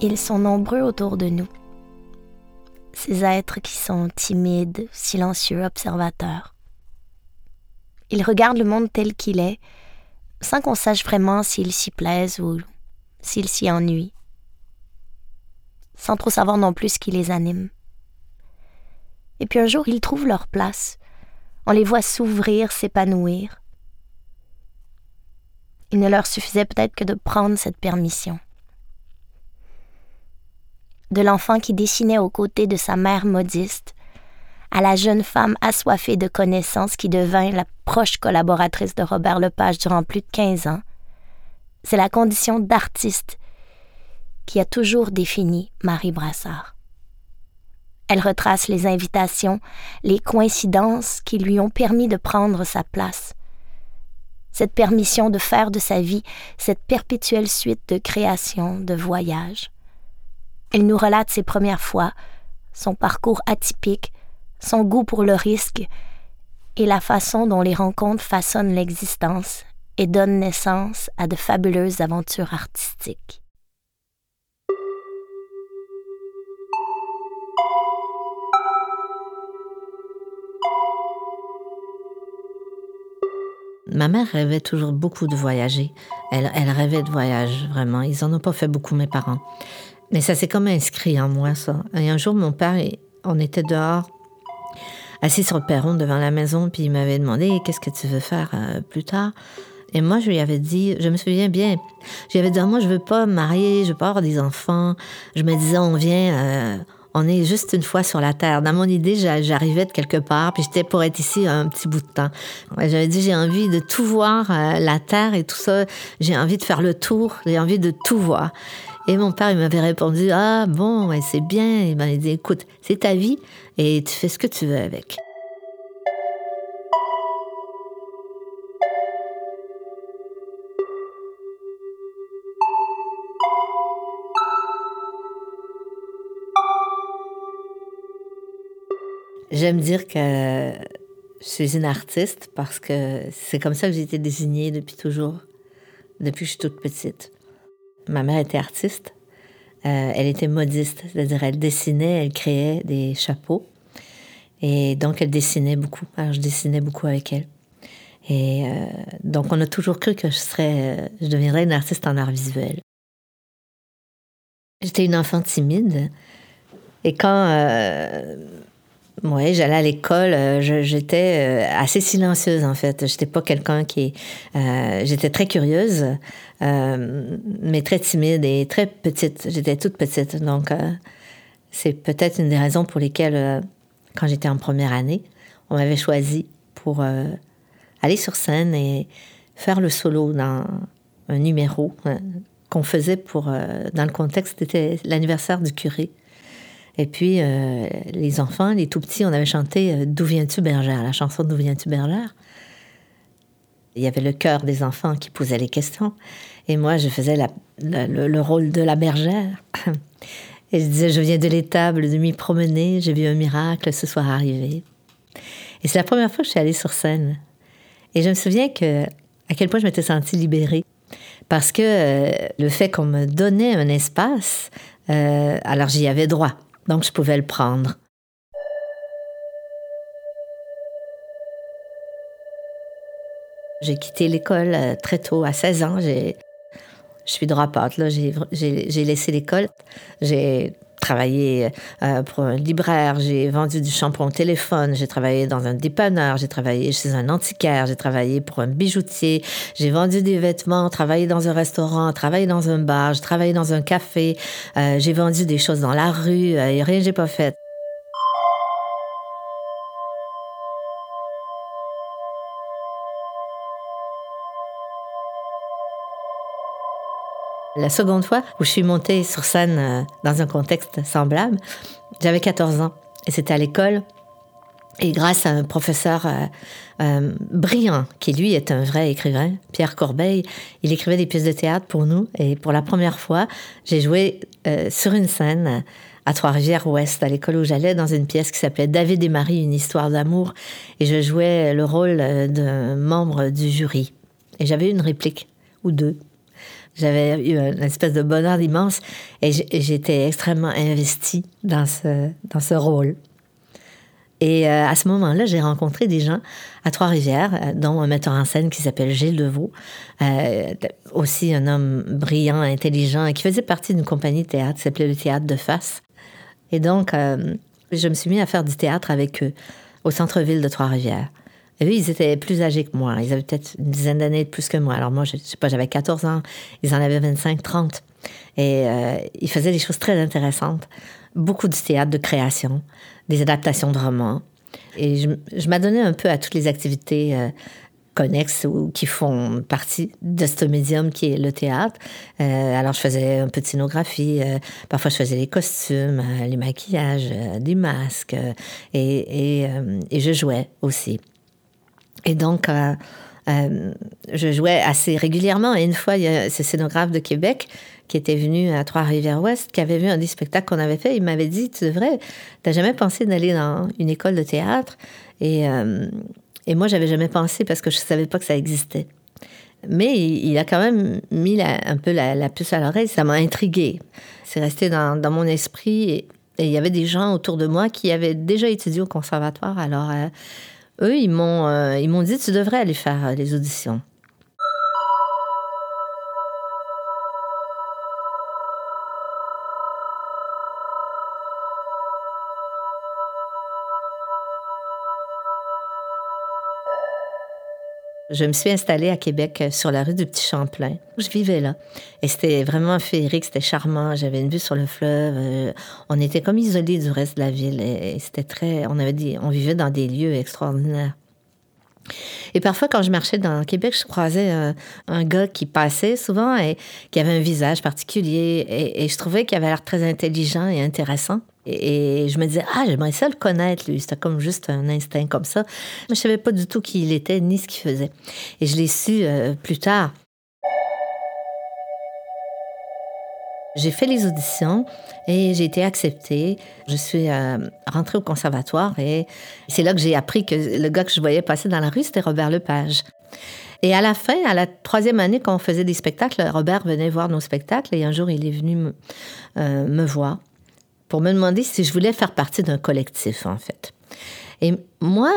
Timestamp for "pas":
88.38-88.52, 102.98-103.26, 103.98-104.08, 173.26-173.42, 257.14-257.26, 325.56-325.68, 368.26-368.38, 426.38-426.52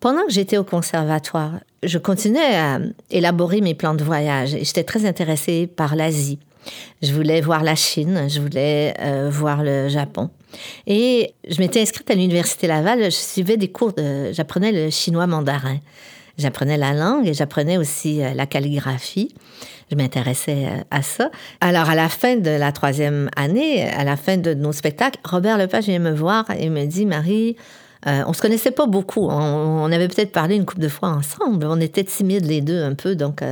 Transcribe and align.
pendant 0.00 0.24
que 0.24 0.32
j'étais 0.32 0.58
au 0.58 0.64
conservatoire, 0.64 1.54
je 1.82 1.98
continuais 1.98 2.54
à 2.54 2.78
élaborer 3.10 3.60
mes 3.60 3.74
plans 3.74 3.94
de 3.94 4.04
voyage 4.04 4.54
et 4.54 4.64
j'étais 4.64 4.84
très 4.84 5.06
intéressée 5.06 5.66
par 5.66 5.96
l'Asie. 5.96 6.38
Je 7.02 7.12
voulais 7.12 7.40
voir 7.40 7.62
la 7.62 7.74
Chine, 7.74 8.26
je 8.28 8.40
voulais 8.40 8.94
euh, 9.00 9.28
voir 9.30 9.62
le 9.62 9.88
Japon. 9.88 10.30
Et 10.86 11.34
je 11.48 11.58
m'étais 11.60 11.80
inscrite 11.80 12.10
à 12.10 12.14
l'Université 12.14 12.66
Laval, 12.66 13.04
je 13.04 13.10
suivais 13.10 13.56
des 13.56 13.68
cours. 13.68 13.92
J'apprenais 14.32 14.72
le 14.72 14.90
chinois 14.90 15.26
mandarin. 15.26 15.78
J'apprenais 16.38 16.76
la 16.76 16.92
langue 16.92 17.26
et 17.26 17.34
j'apprenais 17.34 17.78
aussi 17.78 18.22
euh, 18.22 18.34
la 18.34 18.46
calligraphie. 18.46 19.34
Je 19.90 19.96
m'intéressais 19.96 20.66
euh, 20.66 20.82
à 20.90 21.02
ça. 21.02 21.30
Alors, 21.60 21.88
à 21.88 21.94
la 21.94 22.08
fin 22.08 22.36
de 22.36 22.50
la 22.50 22.72
troisième 22.72 23.30
année, 23.36 23.88
à 23.88 24.04
la 24.04 24.16
fin 24.16 24.36
de 24.36 24.52
nos 24.54 24.72
spectacles, 24.72 25.18
Robert 25.24 25.58
Lepage 25.58 25.84
vient 25.84 25.98
me 25.98 26.12
voir 26.12 26.44
et 26.58 26.68
me 26.68 26.84
dit, 26.84 27.06
Marie, 27.06 27.56
on 28.04 28.32
se 28.32 28.40
connaissait 28.40 28.70
pas 28.70 28.86
beaucoup. 28.86 29.26
On, 29.28 29.90
avait 29.90 30.06
peut-être 30.06 30.30
parlé 30.30 30.54
une 30.54 30.64
couple 30.64 30.82
de 30.82 30.88
fois 30.88 31.08
ensemble. 31.08 31.66
On 31.66 31.80
était 31.80 32.04
timides 32.04 32.46
les 32.46 32.60
deux 32.60 32.80
un 32.80 32.94
peu, 32.94 33.16
donc 33.16 33.42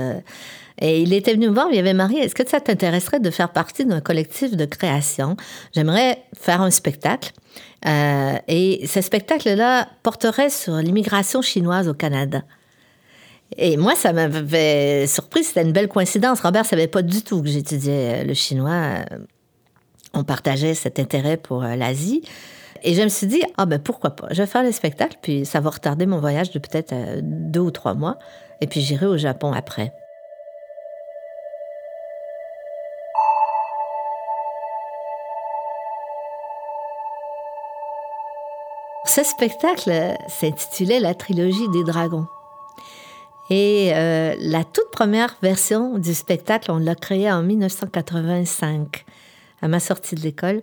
et 0.79 1.03
il 1.03 1.13
était 1.13 1.33
venu 1.33 1.49
me 1.49 1.55
voir, 1.55 1.69
il 1.71 1.77
y 1.77 1.79
avait 1.79 1.95
Marie, 1.95 2.19
est-ce 2.19 2.35
que 2.35 2.47
ça 2.49 2.61
t'intéresserait 2.61 3.21
de 3.21 3.31
faire 3.31 3.53
partie 3.53 3.85
d'un 3.85 4.01
collectif 4.01 4.57
de 4.57 4.65
création? 4.65 5.37
J'aimerais 5.73 6.19
faire 6.37 6.63
un 6.63 6.71
spectacle. 6.71 7.33
Euh, 7.87 8.37
et 8.49 8.87
ce 8.87 9.01
spectacle-là 9.01 9.89
porterait 10.03 10.51
sur 10.51 10.75
l'immigration 10.77 11.43
chinoise 11.43 11.89
au 11.89 11.95
Canada. 11.95 12.43
Et 13.57 13.77
moi, 13.77 13.95
ça 13.95 14.13
m'avait 14.13 15.07
surpris, 15.07 15.45
c'était 15.45 15.63
une 15.63 15.73
belle 15.73 15.89
coïncidence. 15.89 16.41
Robert 16.41 16.67
savait 16.67 16.89
pas 16.89 17.03
du 17.03 17.23
tout 17.23 17.41
que 17.43 17.49
j'étudiais 17.49 18.25
le 18.25 18.35
chinois. 18.35 19.05
On 20.13 20.25
partageait 20.25 20.75
cet 20.75 20.99
intérêt 20.99 21.37
pour 21.37 21.63
euh, 21.63 21.77
l'Asie. 21.77 22.23
Et 22.83 22.95
je 22.95 23.03
me 23.03 23.09
suis 23.09 23.27
dit, 23.27 23.43
ah 23.57 23.65
ben 23.65 23.79
pourquoi 23.79 24.11
pas, 24.11 24.27
je 24.31 24.43
vais 24.43 24.47
faire 24.47 24.63
le 24.63 24.71
spectacle, 24.71 25.17
puis 25.23 25.47
ça 25.47 25.61
va 25.61 25.71
retarder 25.71 26.05
mon 26.05 26.21
voyage 26.21 26.51
de 26.51 26.59
peut-être 26.59 26.93
euh, 26.93 27.21
deux 27.23 27.61
ou 27.61 27.71
trois 27.71 27.95
mois, 27.95 28.19
et 28.61 28.67
puis 28.67 28.83
j'irai 28.83 29.07
au 29.07 29.17
Japon 29.17 29.53
après. 29.53 29.91
Ce 39.15 39.23
spectacle 39.23 39.93
s'intitulait 40.27 40.99
La 40.99 41.15
trilogie 41.15 41.69
des 41.69 41.85
dragons. 41.85 42.27
Et 43.49 43.93
euh, 43.95 44.35
la 44.41 44.65
toute 44.65 44.91
première 44.91 45.37
version 45.41 45.99
du 45.99 46.15
spectacle, 46.15 46.73
on 46.73 46.79
l'a 46.79 46.97
créé 46.97 47.31
en 47.31 47.45
1985, 47.45 49.05
à 49.63 49.69
ma 49.69 49.79
sortie 49.79 50.17
de 50.17 50.21
l'école. 50.23 50.63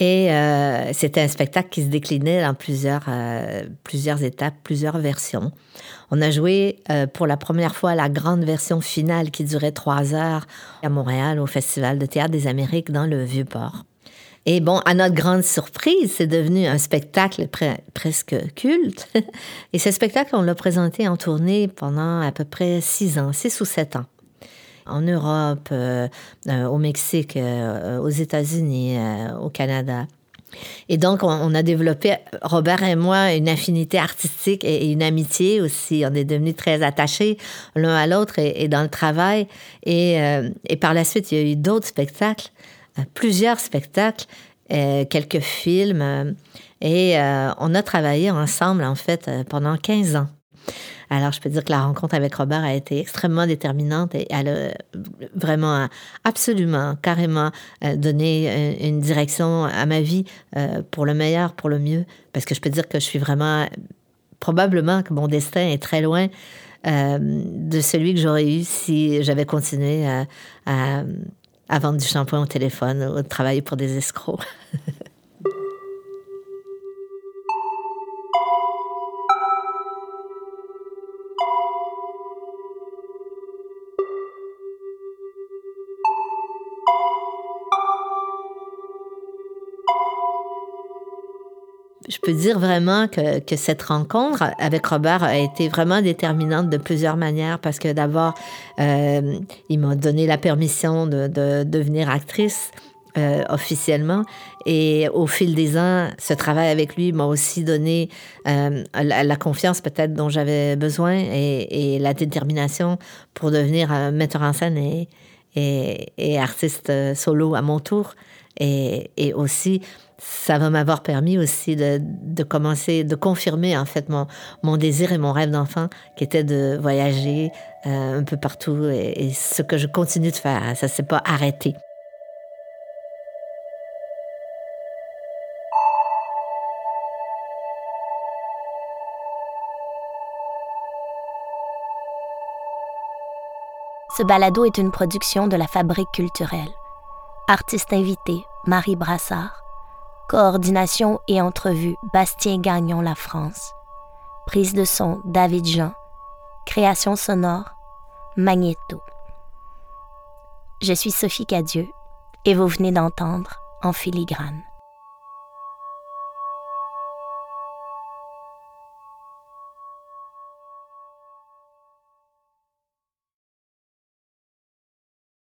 Et 0.00 0.32
euh, 0.32 0.92
c'était 0.92 1.20
un 1.20 1.28
spectacle 1.28 1.68
qui 1.68 1.82
se 1.84 1.86
déclinait 1.86 2.42
dans 2.42 2.54
plusieurs, 2.54 3.04
euh, 3.06 3.62
plusieurs 3.84 4.24
étapes, 4.24 4.54
plusieurs 4.64 4.98
versions. 4.98 5.52
On 6.10 6.20
a 6.22 6.32
joué 6.32 6.80
pour 7.12 7.28
la 7.28 7.36
première 7.36 7.76
fois 7.76 7.94
la 7.94 8.08
grande 8.08 8.42
version 8.42 8.80
finale 8.80 9.30
qui 9.30 9.44
durait 9.44 9.70
trois 9.70 10.14
heures 10.14 10.48
à 10.82 10.88
Montréal 10.88 11.38
au 11.38 11.46
Festival 11.46 12.00
de 12.00 12.06
théâtre 12.06 12.32
des 12.32 12.48
Amériques 12.48 12.90
dans 12.90 13.06
le 13.06 13.22
Vieux-Port. 13.22 13.84
Et 14.48 14.60
bon, 14.60 14.78
à 14.84 14.94
notre 14.94 15.14
grande 15.14 15.42
surprise, 15.42 16.12
c'est 16.16 16.28
devenu 16.28 16.66
un 16.66 16.78
spectacle 16.78 17.48
presque 17.94 18.36
culte. 18.54 19.08
Et 19.72 19.80
ce 19.80 19.90
spectacle, 19.90 20.36
on 20.36 20.42
l'a 20.42 20.54
présenté 20.54 21.08
en 21.08 21.16
tournée 21.16 21.66
pendant 21.66 22.20
à 22.20 22.30
peu 22.30 22.44
près 22.44 22.80
six 22.80 23.18
ans, 23.18 23.32
six 23.32 23.60
ou 23.60 23.64
sept 23.64 23.96
ans. 23.96 24.04
En 24.86 25.00
Europe, 25.00 25.68
euh, 25.72 26.06
euh, 26.46 26.66
au 26.66 26.78
Mexique, 26.78 27.36
euh, 27.36 27.98
aux 27.98 28.08
États-Unis, 28.08 28.96
au 29.42 29.50
Canada. 29.50 30.06
Et 30.88 30.96
donc, 30.96 31.24
on, 31.24 31.52
a 31.56 31.62
développé, 31.64 32.14
Robert 32.40 32.84
et 32.84 32.94
moi, 32.94 33.32
une 33.34 33.48
affinité 33.48 33.98
artistique 33.98 34.62
et, 34.64 34.92
une 34.92 35.02
amitié 35.02 35.60
aussi. 35.60 36.04
On 36.08 36.14
est 36.14 36.24
devenus 36.24 36.54
très 36.54 36.84
attachés 36.84 37.36
l'un 37.74 37.96
à 37.96 38.06
l'autre 38.06 38.38
et, 38.38 38.68
dans 38.68 38.82
le 38.82 38.88
travail. 38.88 39.48
Et, 39.84 40.16
et 40.68 40.76
par 40.76 40.94
la 40.94 41.02
suite, 41.04 41.32
il 41.32 41.38
y 41.38 41.40
a 41.40 41.44
eu 41.50 41.56
d'autres 41.56 41.88
spectacles 41.88 42.52
plusieurs 43.14 43.60
spectacles, 43.60 44.26
euh, 44.72 45.04
quelques 45.04 45.38
films, 45.38 46.02
euh, 46.02 46.32
et 46.80 47.18
euh, 47.18 47.50
on 47.58 47.72
a 47.76 47.82
travaillé 47.84 48.32
ensemble, 48.32 48.82
en 48.82 48.96
fait, 48.96 49.30
pendant 49.48 49.76
15 49.76 50.16
ans. 50.16 50.26
Alors, 51.08 51.30
je 51.30 51.40
peux 51.40 51.48
dire 51.48 51.62
que 51.62 51.70
la 51.70 51.82
rencontre 51.82 52.16
avec 52.16 52.34
Robert 52.34 52.64
a 52.64 52.74
été 52.74 52.98
extrêmement 52.98 53.46
déterminante 53.46 54.16
et 54.16 54.26
elle 54.28 54.48
a 54.48 54.98
vraiment, 55.36 55.86
absolument, 56.24 56.96
carrément 57.00 57.52
donné 57.94 58.76
une 58.84 58.98
direction 58.98 59.66
à 59.66 59.86
ma 59.86 60.00
vie 60.00 60.24
pour 60.90 61.06
le 61.06 61.14
meilleur, 61.14 61.52
pour 61.52 61.68
le 61.68 61.78
mieux. 61.78 62.04
Parce 62.32 62.44
que 62.44 62.56
je 62.56 62.60
peux 62.60 62.70
dire 62.70 62.88
que 62.88 62.98
je 62.98 63.04
suis 63.04 63.20
vraiment, 63.20 63.68
probablement 64.40 65.04
que 65.04 65.14
mon 65.14 65.28
destin 65.28 65.68
est 65.68 65.80
très 65.80 66.00
loin 66.00 66.26
de 66.84 67.80
celui 67.80 68.14
que 68.14 68.20
j'aurais 68.20 68.52
eu 68.52 68.64
si 68.64 69.22
j'avais 69.22 69.46
continué 69.46 70.04
à, 70.08 70.26
à 70.66 71.04
vendre 71.78 71.98
du 71.98 72.06
shampoing 72.06 72.40
au 72.40 72.46
téléphone 72.46 73.02
ou 73.02 73.22
travailler 73.22 73.62
pour 73.62 73.76
des 73.76 73.96
escrocs. 73.96 74.40
je 92.08 92.18
peux 92.18 92.32
dire 92.32 92.58
vraiment 92.58 93.08
que, 93.08 93.56
cette 93.56 93.82
rencontre 93.82 94.44
avec 94.58 94.86
Robert 94.86 95.22
a 95.22 95.36
été 95.36 95.68
vraiment 95.68 96.02
déterminante 96.02 96.68
de 96.70 96.76
plusieurs 96.76 97.16
manières 97.16 97.58
parce 97.58 97.78
que 97.78 97.92
d'abord, 97.92 98.34
euh, 98.78 99.38
il 99.68 99.78
m'a 99.78 99.94
donné 99.94 100.26
la 100.26 100.38
permission 100.38 101.06
de, 101.06 101.26
de 101.26 101.64
devenir 101.64 102.10
actrice. 102.10 102.70
Euh, 103.18 103.44
officiellement. 103.48 104.24
Et 104.66 105.08
au 105.08 105.26
fil 105.26 105.54
des 105.54 105.78
ans, 105.78 106.10
ce 106.18 106.34
travail 106.34 106.68
avec 106.68 106.96
lui 106.96 107.12
m'a 107.12 107.24
aussi 107.24 107.64
donné 107.64 108.10
euh, 108.46 108.84
la, 108.92 109.36
confiance 109.36 109.80
peut-être 109.80 110.12
dont 110.12 110.28
j'avais 110.28 110.76
besoin 110.76 111.14
et, 111.14 111.98
la 111.98 112.12
détermination 112.12 112.98
pour 113.32 113.50
devenir 113.50 113.90
un 113.90 114.10
metteur 114.10 114.42
en 114.42 114.52
scène 114.52 114.76
et, 114.76 115.08
et, 115.54 116.38
artiste 116.38 116.92
solo 117.14 117.54
à 117.54 117.62
mon 117.62 117.80
tour. 117.80 118.14
Et 118.60 119.32
aussi 119.34 119.80
ça 120.18 120.58
va 120.58 120.70
m'avoir 120.70 121.02
permis 121.02 121.38
aussi 121.38 121.76
de, 121.76 122.42
commencer, 122.42 123.04
de 123.04 123.14
confirmer 123.14 123.76
en 123.76 123.84
fait 123.84 124.08
mon, 124.08 124.76
désir 124.76 125.12
et 125.12 125.18
mon 125.18 125.32
rêve 125.32 125.50
d'enfant 125.50 125.88
qui 126.16 126.24
était 126.24 126.44
de 126.44 126.78
voyager 126.80 127.50
euh, 127.86 128.20
un 128.20 128.24
peu 128.24 128.36
partout 128.36 128.86
et, 128.86 129.12
et, 129.16 129.32
ce 129.32 129.62
que 129.62 129.76
je 129.76 129.86
continue 129.86 130.30
de 130.30 130.36
faire. 130.36 130.76
Ça 130.76 130.86
ne 130.86 130.90
s'est 130.90 131.02
pas 131.02 131.22
arrêté. 131.24 131.74
Ce 144.16 144.22
balado 144.22 144.64
est 144.64 144.78
une 144.78 144.90
production 144.90 145.46
de 145.46 145.56
la 145.56 145.66
Fabrique 145.66 146.10
culturelle. 146.10 146.70
Artiste 147.48 147.92
invité, 147.92 148.46
Marie 148.64 148.96
Brassard. 148.96 149.65
Coordination 150.28 151.20
et 151.28 151.40
entrevue 151.40 151.94
Bastien 152.12 152.58
Gagnon 152.58 153.00
La 153.00 153.14
France. 153.14 153.72
Prise 154.46 154.74
de 154.74 154.84
son 154.84 155.20
David 155.24 155.64
Jean. 155.64 155.92
Création 156.66 157.14
sonore 157.14 157.76
Magnéto. 158.36 159.00
Je 160.82 160.92
suis 160.94 161.12
Sophie 161.12 161.46
Cadieux 161.46 161.88
et 162.44 162.54
vous 162.54 162.66
venez 162.66 162.90
d'entendre 162.90 163.60
En 163.84 163.92
filigrane. 163.92 164.64